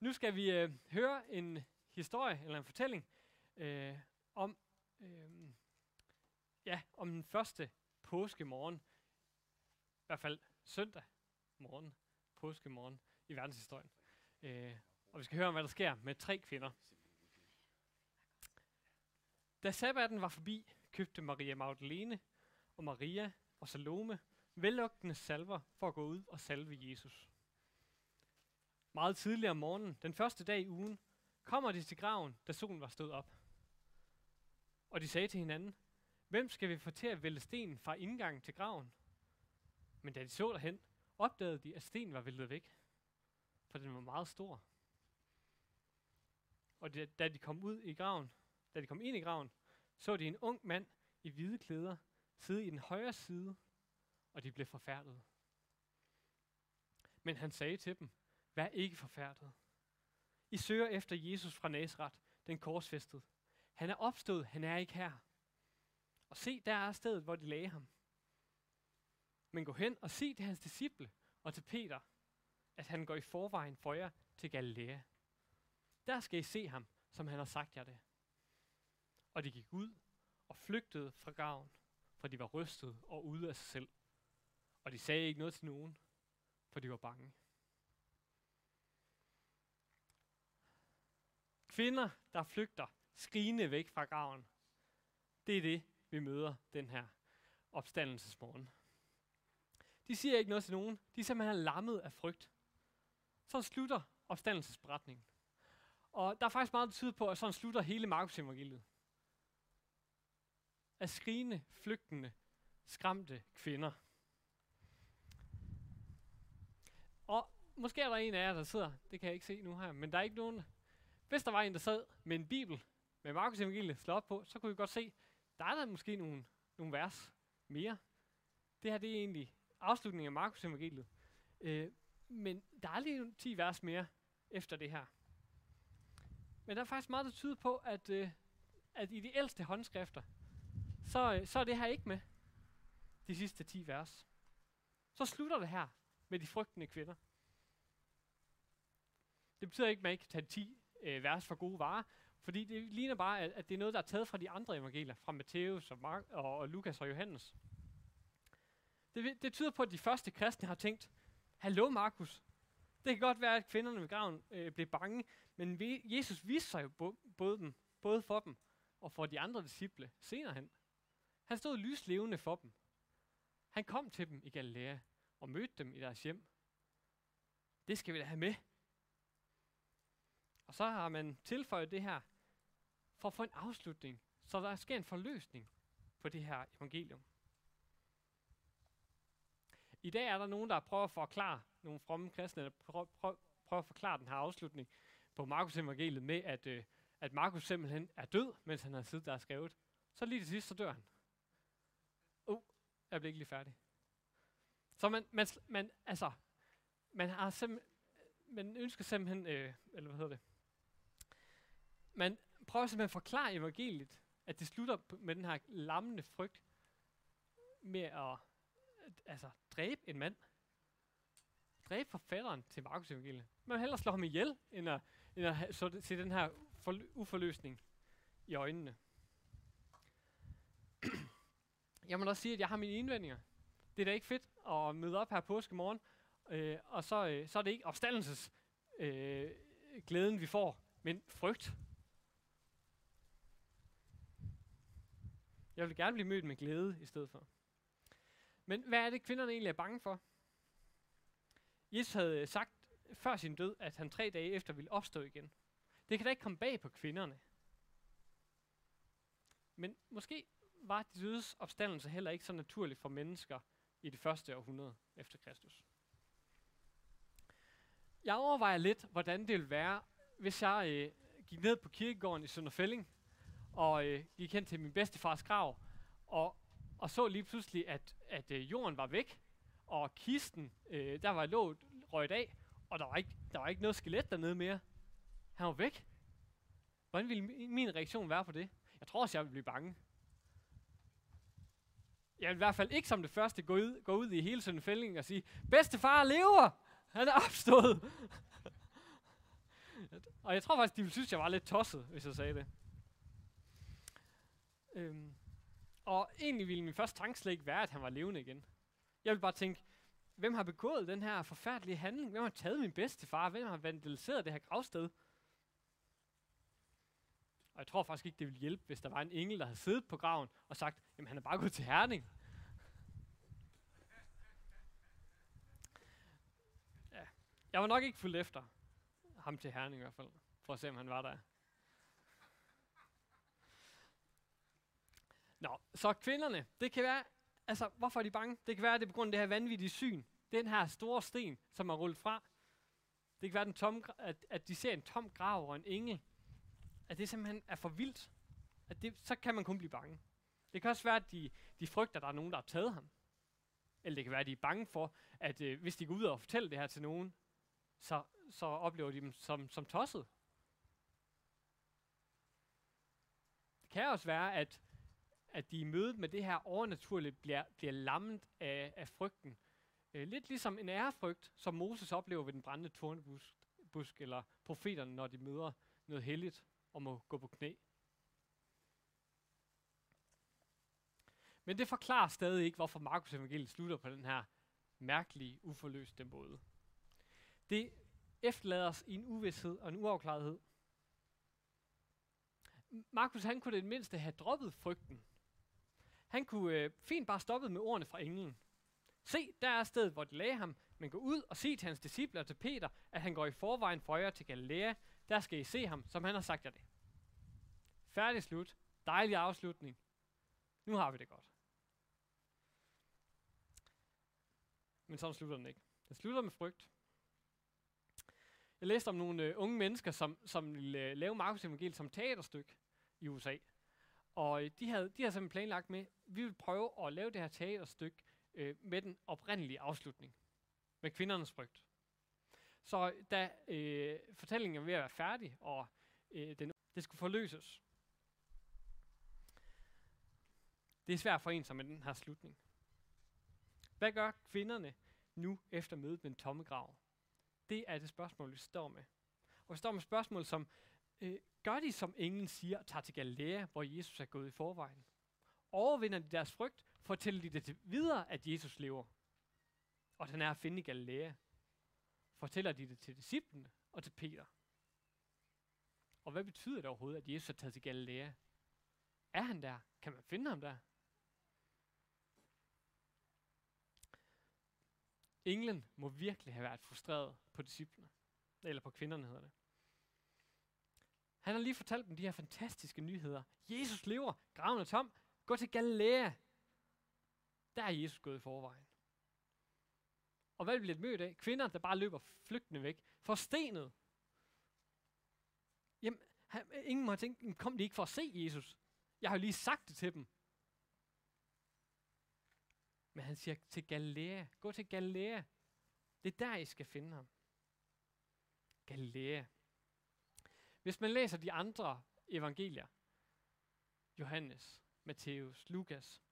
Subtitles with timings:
[0.00, 3.08] Nu skal vi øh, høre en historie eller en fortælling
[3.56, 3.98] øh,
[4.34, 4.58] om
[5.00, 5.50] øh,
[6.64, 7.70] ja, om den første
[8.02, 8.74] påskemorgen,
[10.02, 11.02] i hvert fald søndag
[11.58, 11.96] morgen,
[12.36, 13.90] påskemorgen i verdenshistorien.
[14.42, 14.76] Øh,
[15.12, 16.70] og vi skal høre om, hvad der sker med tre kvinder.
[19.62, 22.20] Da sabbaten var forbi, købte Maria Magdalene
[22.76, 24.18] og Maria og Salome
[24.54, 27.30] vellugtende salver for at gå ud og salve Jesus.
[28.98, 30.98] Meget tidligere om morgenen, den første dag i ugen,
[31.44, 33.32] kommer de til graven, da solen var stået op.
[34.90, 35.76] Og de sagde til hinanden,
[36.28, 38.92] hvem skal vi få til at vælte stenen fra indgangen til graven?
[40.02, 40.80] Men da de så derhen,
[41.18, 42.76] opdagede de, at stenen var væltet væk,
[43.66, 44.62] for den var meget stor.
[46.80, 48.30] Og da de kom ud i graven,
[48.74, 49.50] da de kom ind i graven,
[49.98, 50.86] så de en ung mand
[51.22, 51.96] i hvide klæder
[52.38, 53.56] sidde i den højre side,
[54.32, 55.22] og de blev forfærdet.
[57.22, 58.10] Men han sagde til dem,
[58.58, 59.52] vær ikke forfærdet.
[60.50, 62.16] I søger efter Jesus fra Nazareth,
[62.46, 63.22] den korsfæstede.
[63.74, 65.12] Han er opstået, han er ikke her.
[66.28, 67.88] Og se, der er stedet, hvor de lagde ham.
[69.52, 71.10] Men gå hen og sig til hans disciple
[71.42, 72.00] og til Peter,
[72.76, 75.00] at han går i forvejen for jer til Galilea.
[76.06, 77.98] Der skal I se ham, som han har sagt jer det.
[79.34, 79.94] Og de gik ud
[80.48, 81.70] og flygtede fra graven,
[82.16, 83.88] for de var rystet og ude af sig selv.
[84.84, 85.98] Og de sagde ikke noget til nogen,
[86.68, 87.32] for de var bange.
[91.78, 94.46] Kvinder, der flygter, skrigende væk fra graven.
[95.46, 97.04] Det er det, vi møder den her
[97.72, 98.72] opstandelsesmorgen.
[100.08, 100.98] De siger ikke noget til nogen.
[101.16, 102.50] De er simpelthen lammet af frygt.
[103.46, 105.24] Så slutter opstandelsesberetningen.
[106.12, 108.82] Og der er faktisk meget, der tyder på, at sådan slutter hele Markus evangeliet.
[111.00, 112.32] Af skrigende, flygtende,
[112.84, 113.92] skræmte kvinder.
[117.26, 119.78] Og måske er der en af jer, der sidder, det kan jeg ikke se nu
[119.78, 120.64] her, men der er ikke nogen,
[121.28, 122.84] hvis der var en, der sad med en bibel
[123.22, 125.12] med Markus evangeliet slået op på, så kunne vi godt se,
[125.58, 126.44] der er der måske nogle,
[126.76, 127.32] nogle vers
[127.68, 127.98] mere.
[128.82, 131.06] Det her det er egentlig afslutningen af Markus evangeliet.
[131.60, 131.90] Øh,
[132.28, 134.06] men der er lige 10 vers mere
[134.50, 135.04] efter det her.
[136.66, 138.30] Men der er faktisk meget, der tyder på, at, øh,
[138.94, 140.22] at i de ældste håndskrifter,
[141.06, 142.20] så, øh, så er det her ikke med
[143.26, 144.26] de sidste 10 vers.
[145.14, 145.86] Så slutter det her
[146.28, 147.14] med de frygtende kvinder.
[149.60, 152.02] Det betyder ikke, at man ikke kan tage 10 øh, vers for gode varer,
[152.40, 154.76] fordi det ligner bare, at, at det er noget, der er taget fra de andre
[154.76, 157.54] evangelier, fra Matthæus og, Mark, og, og Lukas og Johannes.
[159.14, 161.10] Det, det tyder på, at de første kristne har tænkt,
[161.56, 162.42] Hallo Markus,
[163.04, 165.24] det kan godt være, at kvinderne ved graven øh, blev bange,
[165.56, 168.56] men vi, Jesus viste sig jo bo, både, dem, både for dem
[169.00, 170.70] og for de andre disciple senere hen.
[171.44, 172.72] Han stod lyslevende for dem.
[173.70, 174.98] Han kom til dem i Galilea
[175.40, 176.46] og mødte dem i deres hjem.
[177.86, 178.54] Det skal vi da have med.
[180.68, 182.20] Og så har man tilføjet det her
[183.16, 185.70] for at få en afslutning, så der sker en forløsning
[186.20, 187.22] på det her evangelium.
[190.02, 193.34] I dag er der nogen, der prøver at forklare, nogle fromme kristne, der prøver, prøver,
[193.66, 194.88] prøver at forklare den her afslutning
[195.34, 196.84] på Markus evangeliet med, at, øh,
[197.20, 199.72] at Markus simpelthen er død, mens han har siddet der og skrevet.
[200.14, 201.04] Så lige til sidst, så dør han.
[202.46, 202.62] Uh,
[203.10, 203.74] jeg blev ikke lige færdig.
[204.96, 206.32] Så man, man, man, altså,
[207.12, 207.88] man har simpelthen,
[208.46, 210.40] man ønsker simpelthen, øh, eller hvad hedder det,
[212.18, 214.08] man prøver simpelthen at forklare evangeliet,
[214.46, 216.62] at det slutter med den her lammende frygt
[217.82, 218.36] med at
[219.26, 220.34] altså, dræbe en mand.
[221.88, 223.46] Dræbe forfatteren til Markus evangeliet.
[223.64, 225.00] Man vil hellere slå ham ihjel, end at,
[225.36, 227.80] end at så, se den her for, uforløsning
[228.46, 228.96] i øjnene.
[232.08, 233.38] jeg må også sige, at jeg har mine indvendinger.
[233.96, 236.00] Det er da ikke fedt at møde op her påske morgen,
[236.50, 238.52] øh, og så, øh, så er det ikke opstandelses
[238.98, 239.50] øh,
[240.06, 241.74] glæden, vi får, men frygt.
[245.78, 247.46] Jeg vil gerne blive mødt med glæde i stedet for.
[248.66, 250.20] Men hvad er det, kvinderne egentlig er bange for?
[251.92, 252.70] Jesus havde øh, sagt
[253.14, 255.50] før sin død, at han tre dage efter ville opstå igen.
[256.10, 257.38] Det kan da ikke komme bag på kvinderne.
[259.76, 260.46] Men måske
[260.82, 263.60] var de dødes opstandelse heller ikke så naturlig for mennesker
[264.02, 265.84] i det første århundrede efter Kristus.
[268.24, 270.02] Jeg overvejer lidt, hvordan det ville være,
[270.38, 271.12] hvis jeg øh,
[271.48, 273.08] gik ned på kirkegården i Sønderfælling,
[273.78, 275.76] og øh, gik hen til min bedstefars grav,
[276.26, 276.56] og,
[276.98, 279.38] og så lige pludselig, at, at øh, jorden var væk,
[279.86, 281.78] og kisten, øh, der var låget
[282.12, 282.56] røget af,
[282.90, 284.78] og der var, ikke, der var ikke noget skelet dernede mere.
[285.54, 286.04] Han var væk.
[287.10, 288.68] Hvordan ville min reaktion være på det?
[289.00, 289.94] Jeg tror også, jeg ville blive bange.
[292.38, 294.60] Jeg vil i hvert fald ikke som det første gå ud, gå ud i hele
[294.60, 296.70] Sønderfælling og sige, bedste far lever!
[297.08, 298.02] Han er opstået!
[300.42, 302.66] Og jeg tror faktisk, de ville synes, jeg var lidt tosset, hvis jeg sagde det.
[304.98, 305.34] Øhm,
[306.04, 308.64] og egentlig ville min første tanke slet ikke være, at han var levende igen.
[309.24, 309.80] Jeg ville bare tænke,
[310.34, 312.30] hvem har begået den her forfærdelige handling?
[312.30, 313.48] Hvem har taget min bedstefar?
[313.48, 315.08] Hvem har vandaliseret det her gravsted?
[317.74, 319.78] Og jeg tror faktisk ikke, det ville hjælpe, hvis der var en engel, der havde
[319.78, 322.26] siddet på graven og sagt, jamen han er bare gået til Herning.
[327.12, 327.26] Ja.
[327.72, 328.62] Jeg var nok ikke fuldt efter
[329.36, 330.30] ham til Herning i hvert fald,
[330.62, 331.38] for at se, om han var der.
[335.60, 337.24] Nå, så kvinderne, det kan være,
[337.66, 338.56] altså hvorfor er de bange?
[338.66, 340.24] Det kan være, at det er på grund af det her vanvittige syn.
[340.52, 342.42] Den her store sten, som er rullet fra.
[343.40, 346.20] Det kan være, den tomme, at, at de ser en tom grav og en engel.
[347.08, 348.30] At det simpelthen er for vildt.
[348.88, 350.18] At det, så kan man kun blive bange.
[350.72, 351.50] Det kan også være, at de,
[351.80, 353.10] de frygter, at der er nogen, der har taget ham.
[354.04, 356.24] Eller det kan være, at de er bange for, at øh, hvis de går ud
[356.24, 357.34] og fortæller det her til nogen,
[358.00, 360.26] så, så oplever de dem som, som tosset.
[363.82, 364.80] Det kan også være, at,
[365.50, 369.58] at de i mødet med det her overnaturlige bliver, bliver lammet af, af frygten.
[370.14, 373.54] Øh, lidt ligesom en ærefrygt, som Moses oplever ved den brændende tornebusk,
[373.92, 375.72] busk, eller profeterne, når de møder
[376.06, 376.62] noget helligt
[376.92, 377.74] og må gå på knæ.
[381.64, 384.42] Men det forklarer stadig ikke, hvorfor Markus evangeliet slutter på den her
[384.98, 386.58] mærkelige, uforløste måde.
[387.70, 387.90] Det
[388.42, 390.58] efterlader os i en uvidshed og en uafklarethed.
[393.10, 395.22] Markus han kunne det mindste have droppet frygten.
[396.28, 398.58] Han kunne øh, fint bare stoppet med ordene fra englen.
[399.24, 402.00] Se, der er stedet, hvor de lagde ham, men gå ud og sig til hans
[402.00, 404.94] disciple til Peter, at han går i forvejen for jer til Galilea.
[405.28, 406.84] Der skal I se ham, som han har sagt jer det.
[408.10, 408.76] Færdig slut.
[409.06, 409.98] Dejlig afslutning.
[410.84, 411.44] Nu har vi det godt.
[415.06, 415.80] Men sådan slutter den ikke.
[416.08, 416.90] Den slutter med frygt.
[418.80, 422.10] Jeg læste om nogle øh, unge mennesker, som, som ville øh, lave Markus Evangeliet som
[422.10, 422.76] teaterstykke
[423.20, 423.56] i USA.
[424.38, 427.40] Og øh, de, havde, de havde simpelthen planlagt med, vi vil prøve at lave det
[427.40, 428.24] her teaterstykke
[428.54, 430.34] øh, med den oprindelige afslutning.
[431.00, 431.84] Med kvindernes frygt.
[432.82, 435.86] Så øh, da øh, fortællingen var ved at være færdig, og
[436.30, 437.82] øh, den, det skulle forløses,
[441.06, 442.56] det er svært for en som med den her slutning.
[443.98, 444.94] Hvad gør kvinderne
[445.34, 446.94] nu efter mødet med en tomme grav?
[447.70, 449.04] Det er det spørgsmål, vi står med.
[449.68, 450.66] Og vi står med spørgsmål som,
[451.20, 455.04] øh, gør de som englen siger, tager til Galilea, hvor Jesus er gået i forvejen?
[455.72, 459.04] Overvinder de deres frygt, fortæller de det videre, at Jesus lever,
[460.18, 461.32] og den er at finde i Galilea?
[462.36, 464.44] Fortæller de det til disciplene og til Peter?
[466.24, 468.30] Og hvad betyder det overhovedet, at Jesus er taget til Galilea?
[469.32, 469.78] Er han der?
[470.02, 470.76] Kan man finde ham der?
[475.44, 478.08] Englen må virkelig have været frustreret på disciplene.
[478.62, 479.50] Eller på kvinderne hedder det.
[481.48, 483.42] Han har lige fortalt dem de her fantastiske nyheder.
[483.68, 485.12] Jesus lever, graven er tom,
[485.46, 486.30] gå til Galilea.
[487.76, 488.86] Der er Jesus gået i forvejen.
[490.58, 491.36] Og hvad bliver det mødt af?
[491.36, 493.02] Kvinder, der bare løber flygtende væk.
[493.20, 493.92] Forstenet.
[496.02, 498.78] Jamen, han, ingen må tænke, kom de ikke for at se Jesus?
[499.20, 500.26] Jeg har jo lige sagt det til dem.
[503.12, 504.46] Men han siger til Galilea.
[504.60, 505.42] Gå til Galilea.
[506.22, 507.28] Det er der, I skal finde ham.
[508.86, 509.44] Galilea.
[510.82, 512.86] Hvis man læser de andre evangelier,
[514.18, 516.22] Johannes, Matthæus, Lukas,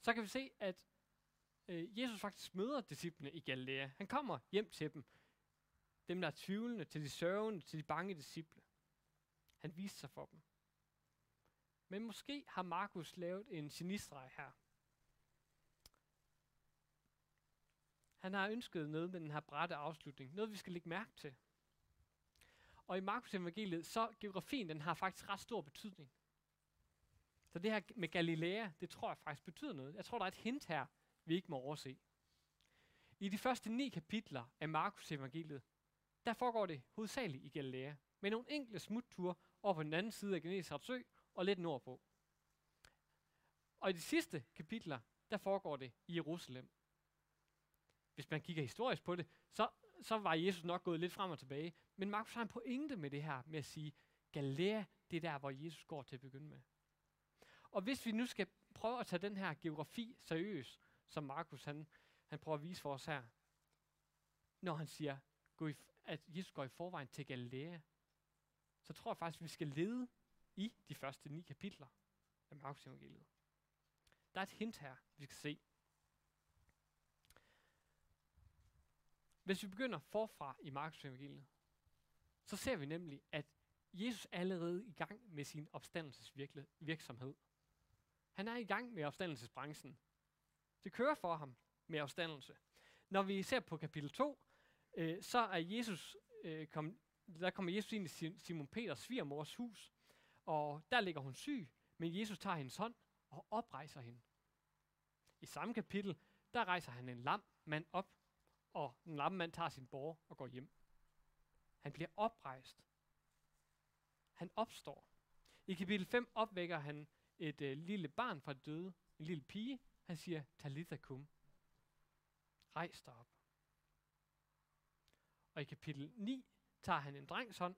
[0.00, 0.88] så kan vi se, at
[1.68, 3.86] øh, Jesus faktisk møder disciplene i Galilea.
[3.86, 5.04] Han kommer hjem til dem.
[6.08, 8.62] Dem, der er tvivlende, til de sørgende, til de bange disciple.
[9.58, 10.40] Han viste sig for dem.
[11.88, 14.50] Men måske har Markus lavet en genistreg her.
[18.18, 20.34] Han har ønsket noget med den her brætte afslutning.
[20.34, 21.36] Noget, vi skal lægge mærke til.
[22.90, 26.10] Og i Markus evangeliet, så geografien, den har faktisk ret stor betydning.
[27.48, 29.94] Så det her med Galilea, det tror jeg faktisk betyder noget.
[29.94, 30.86] Jeg tror, der er et hint her,
[31.24, 31.98] vi ikke må overse.
[33.18, 35.62] I de første ni kapitler af Markus evangeliet,
[36.26, 40.34] der foregår det hovedsageligt i Galilea, med nogle enkelte smutture over på den anden side
[40.34, 41.02] af Genesarets sø
[41.34, 42.00] og lidt nordpå.
[43.80, 46.70] Og i de sidste kapitler, der foregår det i Jerusalem
[48.20, 49.68] hvis man kigger historisk på det, så,
[50.02, 51.74] så var Jesus nok gået lidt frem og tilbage.
[51.96, 53.92] Men Markus har en pointe med det her, med at sige,
[54.32, 56.60] Galilea, det er der, hvor Jesus går til at begynde med.
[57.70, 61.86] Og hvis vi nu skal prøve at tage den her geografi seriøst, som Markus han,
[62.26, 63.22] han prøver at vise for os her,
[64.60, 65.18] når han siger,
[66.04, 67.78] at Jesus går i forvejen til Galilea,
[68.82, 70.08] så tror jeg faktisk, at vi skal lede
[70.56, 71.86] i de første ni kapitler
[72.50, 73.26] af Markus evangeliet.
[74.34, 75.60] Der er et hint her, vi skal se.
[79.50, 81.46] Hvis vi begynder forfra i Markus evangeliet,
[82.44, 83.46] så ser vi nemlig, at
[83.92, 87.34] Jesus er allerede i gang med sin opstandelsesvirksomhed.
[88.32, 89.98] Han er i gang med opstandelsesbranchen.
[90.84, 92.56] Det kører for ham med opstandelse.
[93.08, 94.38] Når vi ser på kapitel 2,
[94.96, 96.98] øh, så er Jesus, øh, kom,
[97.40, 99.92] der kommer Jesus ind i Simon Peters svigermors hus,
[100.46, 102.94] og der ligger hun syg, men Jesus tager hendes hånd
[103.30, 104.20] og oprejser hende.
[105.40, 106.18] I samme kapitel,
[106.54, 108.19] der rejser han en lam mand op,
[108.72, 110.70] og den lamme mand tager sin borg og går hjem.
[111.80, 112.84] Han bliver oprejst.
[114.32, 115.06] Han opstår.
[115.66, 117.08] I kapitel 5 opvækker han
[117.38, 119.80] et øh, lille barn fra døde, en lille pige.
[120.04, 121.28] Han siger, Talitha kum.
[122.76, 123.28] Rejs dig op.
[125.54, 126.46] Og i kapitel 9
[126.82, 127.76] tager han en drengs hånd.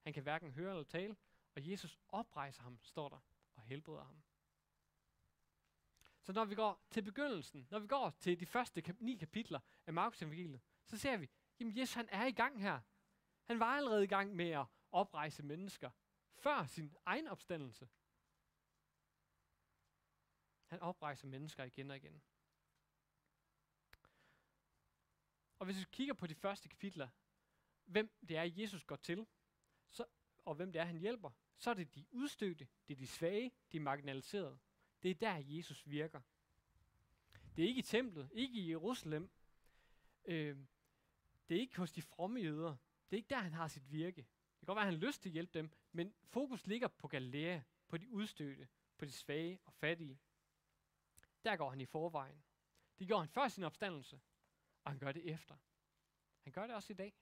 [0.00, 1.16] Han kan hverken høre eller tale,
[1.54, 3.20] og Jesus oprejser ham, står der,
[3.54, 4.22] og helbreder ham.
[6.22, 9.60] Så når vi går til begyndelsen, når vi går til de første kap- ni kapitler
[9.86, 12.80] af Markus evangeliet, så ser vi, at Jesus han er i gang her.
[13.44, 15.90] Han var allerede i gang med at oprejse mennesker,
[16.34, 17.88] før sin egen opstandelse.
[20.66, 22.22] Han oprejser mennesker igen og igen.
[25.58, 27.08] Og hvis vi kigger på de første kapitler,
[27.84, 29.26] hvem det er, Jesus går til,
[29.90, 30.04] så,
[30.44, 33.52] og hvem det er, han hjælper, så er det de udstødte, det er de svage,
[33.72, 34.58] de marginaliserede.
[35.02, 36.20] Det er der, Jesus virker.
[37.56, 39.30] Det er ikke i templet, ikke i Jerusalem.
[40.24, 40.56] Øh,
[41.48, 42.76] det er ikke hos de fromme jøder.
[43.10, 44.22] Det er ikke der, han har sit virke.
[44.22, 46.88] Det kan godt være, at han har lyst til at hjælpe dem, men fokus ligger
[46.88, 48.68] på Galilea, på de udstødte,
[48.98, 50.20] på de svage og fattige.
[51.44, 52.42] Der går han i forvejen.
[52.98, 54.20] Det gjorde han før sin opstandelse,
[54.84, 55.56] og han gør det efter.
[56.42, 57.14] Han gør det også i dag.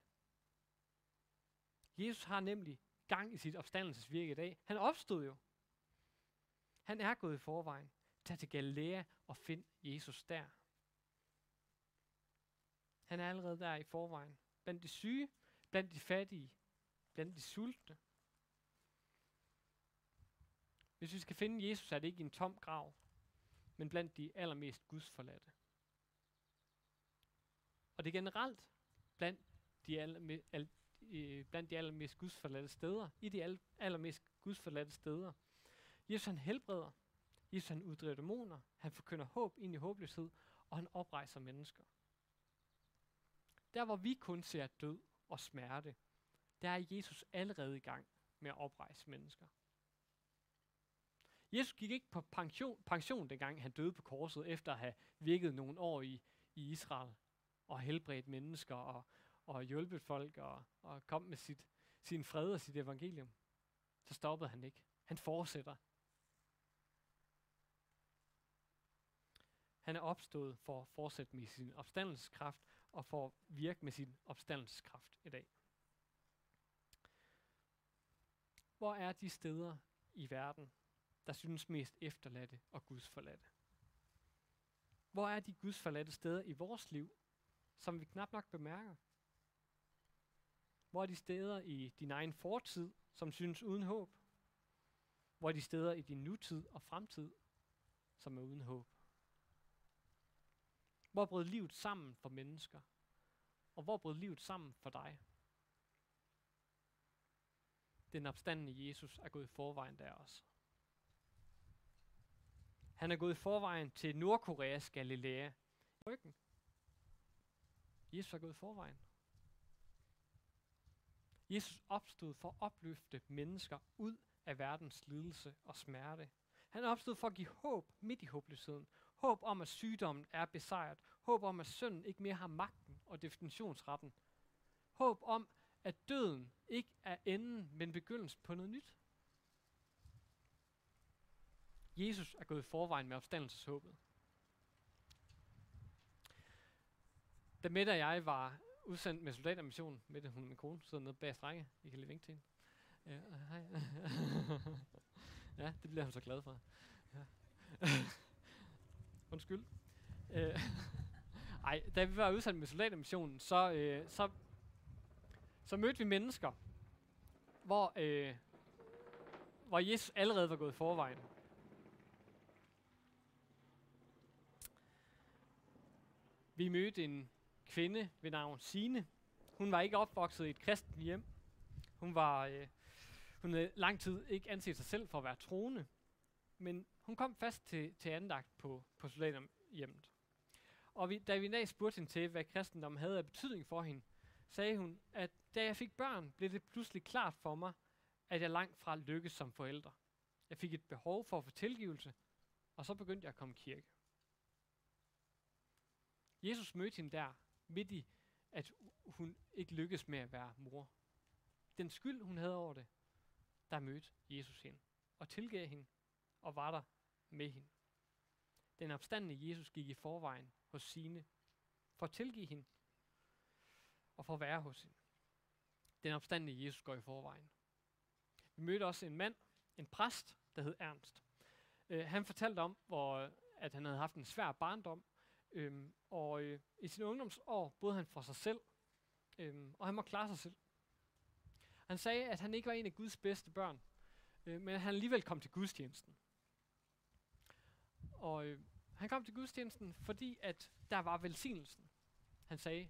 [1.99, 4.59] Jesus har nemlig gang i sit opstandelsesvirke i dag.
[4.65, 5.37] Han opstod jo.
[6.91, 7.91] Han er gået i forvejen.
[8.25, 10.45] Tag til Galilea og find Jesus der.
[13.05, 14.39] Han er allerede der i forvejen.
[14.65, 15.29] Blandt de syge,
[15.71, 16.53] blandt de fattige,
[17.15, 17.99] blandt de sultne.
[20.99, 22.95] Hvis vi skal finde Jesus, er det ikke en tom grav,
[23.77, 25.53] men blandt de allermest gudsforladte.
[27.97, 28.65] Og det er generelt
[29.17, 29.41] blandt
[29.87, 30.69] de, allerme, al,
[31.01, 35.33] øh, blandt de allermest gudsforladte steder, i de al, allermest gudsforladte steder.
[36.11, 36.91] Jesus han helbreder,
[37.53, 40.31] Jesus han uddriver dæmoner, han forkynder håb ind i håbløshed,
[40.71, 41.85] og han oprejser mennesker.
[43.75, 45.95] Der hvor vi kun ser død og smerte,
[46.63, 48.07] der er Jesus allerede i gang
[48.41, 49.47] med at oprejse mennesker.
[51.53, 55.55] Jesus gik ikke på pension, pension dengang han døde på korset, efter at have virket
[55.55, 56.23] nogle år i,
[56.55, 57.15] i Israel,
[57.69, 59.03] og helbredt mennesker, og,
[59.47, 61.65] og hjulpet folk, og, og kom med sit,
[62.03, 63.31] sin fred og sit evangelium.
[64.05, 64.83] Så stoppede han ikke.
[65.05, 65.77] Han fortsætter.
[69.91, 74.19] Han er opstået for at fortsætte med sin opstandelseskraft, og for at virke med sin
[74.27, 75.47] opstandelseskraft i dag.
[78.79, 79.77] Hvor er de steder
[80.15, 80.73] i verden,
[81.27, 83.47] der synes mest efterladte og gudsforladte?
[85.13, 87.11] Hvor er de gudsforladte steder i vores liv,
[87.79, 88.97] som vi knap nok bemærker?
[90.91, 94.15] Hvor er de steder i din egen fortid, som synes uden håb?
[95.39, 97.31] Hvor er de steder i din nutid og fremtid,
[98.17, 99.00] som er uden håb?
[101.13, 102.81] Hvor brød livet sammen for mennesker?
[103.77, 105.21] Og hvor brød livet sammen for dig?
[108.13, 110.43] Den opstandende Jesus er gået i forvejen der også.
[112.95, 115.51] Han er gået i forvejen til Nordkoreas Galilea.
[116.07, 116.35] Ryggen.
[118.13, 118.99] Jesus er gået i forvejen.
[121.51, 126.29] Jesus opstod for at opløfte mennesker ud af verdens lidelse og smerte.
[126.69, 128.89] Han opstod for at give håb midt i håbløsheden.
[129.21, 130.99] Håb om, at sygdommen er besejret.
[131.23, 134.13] Håb om, at synden ikke mere har magten og definitionsretten.
[134.93, 135.49] Håb om,
[135.85, 138.95] at døden ikke er enden, men begyndelsen på noget nyt.
[141.97, 143.97] Jesus er gået i forvejen med opstandelseshåbet.
[147.63, 151.15] Da Mette og jeg var udsendt med soldatermissionen, Mette, hun er min kone, sidder nede
[151.15, 151.69] bag strenge.
[151.83, 152.47] I kan lige vinke til hende.
[153.07, 153.65] Ja, hej.
[155.67, 156.61] ja, det bliver hun så glad for.
[157.15, 157.25] Ja.
[159.33, 159.65] Undskyld.
[160.33, 160.61] Øh,
[161.65, 164.31] ej, da vi var udsendt med soldatermissionen, så, øh, så,
[165.65, 166.53] så mødte vi mennesker,
[167.63, 168.35] hvor, øh,
[169.69, 171.19] hvor Jesus allerede var gået forvejen.
[176.55, 177.31] Vi mødte en
[177.67, 179.07] kvinde ved navn Sine.
[179.59, 181.23] Hun var ikke opvokset i et kristent hjem.
[182.01, 182.67] Hun var øh,
[183.43, 185.87] hun havde lang tid ikke anset sig selv for at være troende.
[186.59, 190.11] Men hun kom fast til, til andagt på, på soldaterhjemmet.
[190.95, 193.83] Og vi, da vi en dag spurgte hende til, hvad kristendommen havde af betydning for
[193.83, 194.03] hende,
[194.49, 197.73] sagde hun, at da jeg fik børn, blev det pludselig klart for mig,
[198.29, 199.91] at jeg langt fra lykkedes som forælder.
[200.51, 202.13] Jeg fik et behov for at få tilgivelse,
[202.77, 203.87] og så begyndte jeg at komme i kirke.
[206.43, 207.33] Jesus mødte hende der,
[207.69, 208.07] midt i,
[208.53, 208.73] at
[209.07, 210.89] hun ikke lykkedes med at være mor.
[211.77, 212.87] Den skyld, hun havde over det,
[213.71, 214.79] der mødte Jesus hende,
[215.19, 215.87] og tilgav hende,
[216.43, 216.83] og var der
[217.31, 217.69] med hende.
[218.79, 221.25] Den opstandende Jesus gik i forvejen hos sine,
[221.95, 222.65] for at tilgive hende,
[224.17, 224.97] og for at være hos hende.
[226.03, 227.51] Den opstandende Jesus går i forvejen.
[228.57, 229.35] Vi mødte også en mand,
[229.77, 231.25] en præst, der hed Ernst.
[231.89, 235.05] Uh, han fortalte om, hvor, øh, at han havde haft en svær barndom,
[235.53, 238.61] øhm, og øh, i sin ungdomsår boede han for sig selv,
[239.39, 240.55] øhm, og han må klare sig selv.
[241.87, 243.81] Han sagde, at han ikke var en af Guds bedste børn,
[244.47, 246.17] øh, men at han alligevel kom til gudstjenesten.
[248.21, 248.61] Og øh,
[248.97, 251.91] han kom til gudstjenesten, fordi at der var velsignelsen.
[252.47, 252.89] Han sagde,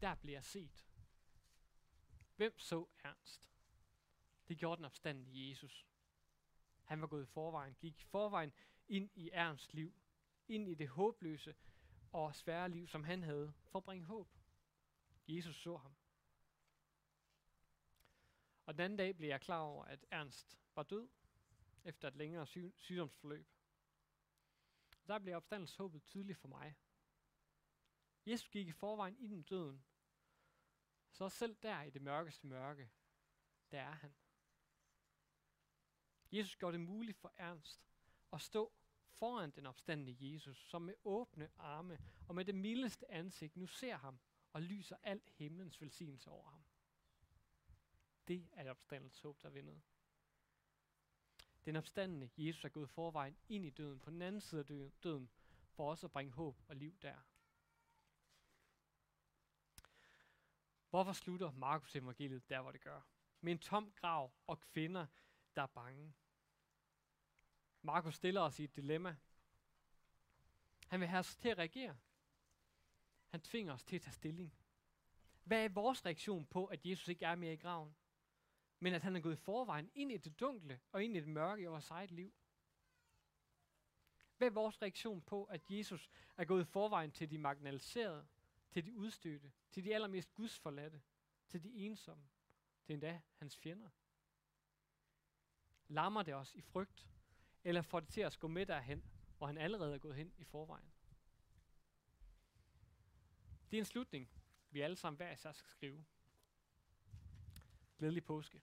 [0.00, 0.86] der bliver set.
[2.36, 3.50] Hvem så Ernst?
[4.48, 5.86] Det gjorde den opstandende Jesus.
[6.84, 8.52] Han var gået i forvejen, gik i forvejen
[8.88, 9.94] ind i Ernsts liv,
[10.48, 11.54] ind i det håbløse
[12.12, 14.28] og svære liv, som han havde, for at bringe håb.
[15.28, 15.96] Jesus så ham.
[18.66, 21.08] Og den anden dag blev jeg klar over, at Ernst var død,
[21.84, 23.46] efter et længere sy- sygdomsforløb.
[25.06, 26.76] Der blev opstandelseshåbet tydeligt for mig.
[28.26, 29.84] Jesus gik i forvejen i den døden,
[31.10, 32.90] så selv der i det mørkeste mørke,
[33.70, 34.14] der er han.
[36.32, 37.88] Jesus gjorde det muligt for Ernst
[38.32, 38.72] at stå
[39.08, 41.98] foran den opstandende Jesus, som med åbne arme
[42.28, 44.20] og med det mildeste ansigt nu ser ham
[44.52, 46.64] og lyser al himlens velsignelse over ham.
[48.28, 49.80] Det er et opstandelseshåb, der vinder.
[51.66, 55.30] Den opstandende Jesus er gået forvejen ind i døden, på den anden side af døden,
[55.72, 57.16] for også at bringe håb og liv der.
[60.90, 63.00] Hvorfor slutter Markus evangeliet der, hvor det gør?
[63.40, 65.06] Med en tom grav og kvinder,
[65.56, 66.14] der er bange.
[67.82, 69.16] Markus stiller os i et dilemma.
[70.86, 71.96] Han vil have os til at reagere.
[73.28, 74.54] Han tvinger os til at tage stilling.
[75.44, 77.96] Hvad er vores reaktion på, at Jesus ikke er mere i graven?
[78.80, 81.28] Men at han er gået i forvejen ind i det dunkle og ind i det
[81.28, 82.34] mørke i vores eget liv.
[84.36, 88.26] Hvad er vores reaktion på, at Jesus er gået i forvejen til de marginaliserede,
[88.70, 91.02] til de udstødte, til de allermest gudsforladte,
[91.48, 92.28] til de ensomme,
[92.84, 93.88] til endda hans fjender?
[95.88, 97.08] Lammer det os i frygt,
[97.64, 99.04] eller får det til at gå med derhen,
[99.38, 100.92] hvor han allerede er gået hen i forvejen?
[103.70, 104.30] Det er en slutning,
[104.70, 106.04] vi alle sammen hver især skal skrive.
[107.98, 108.60] Glædelig påske.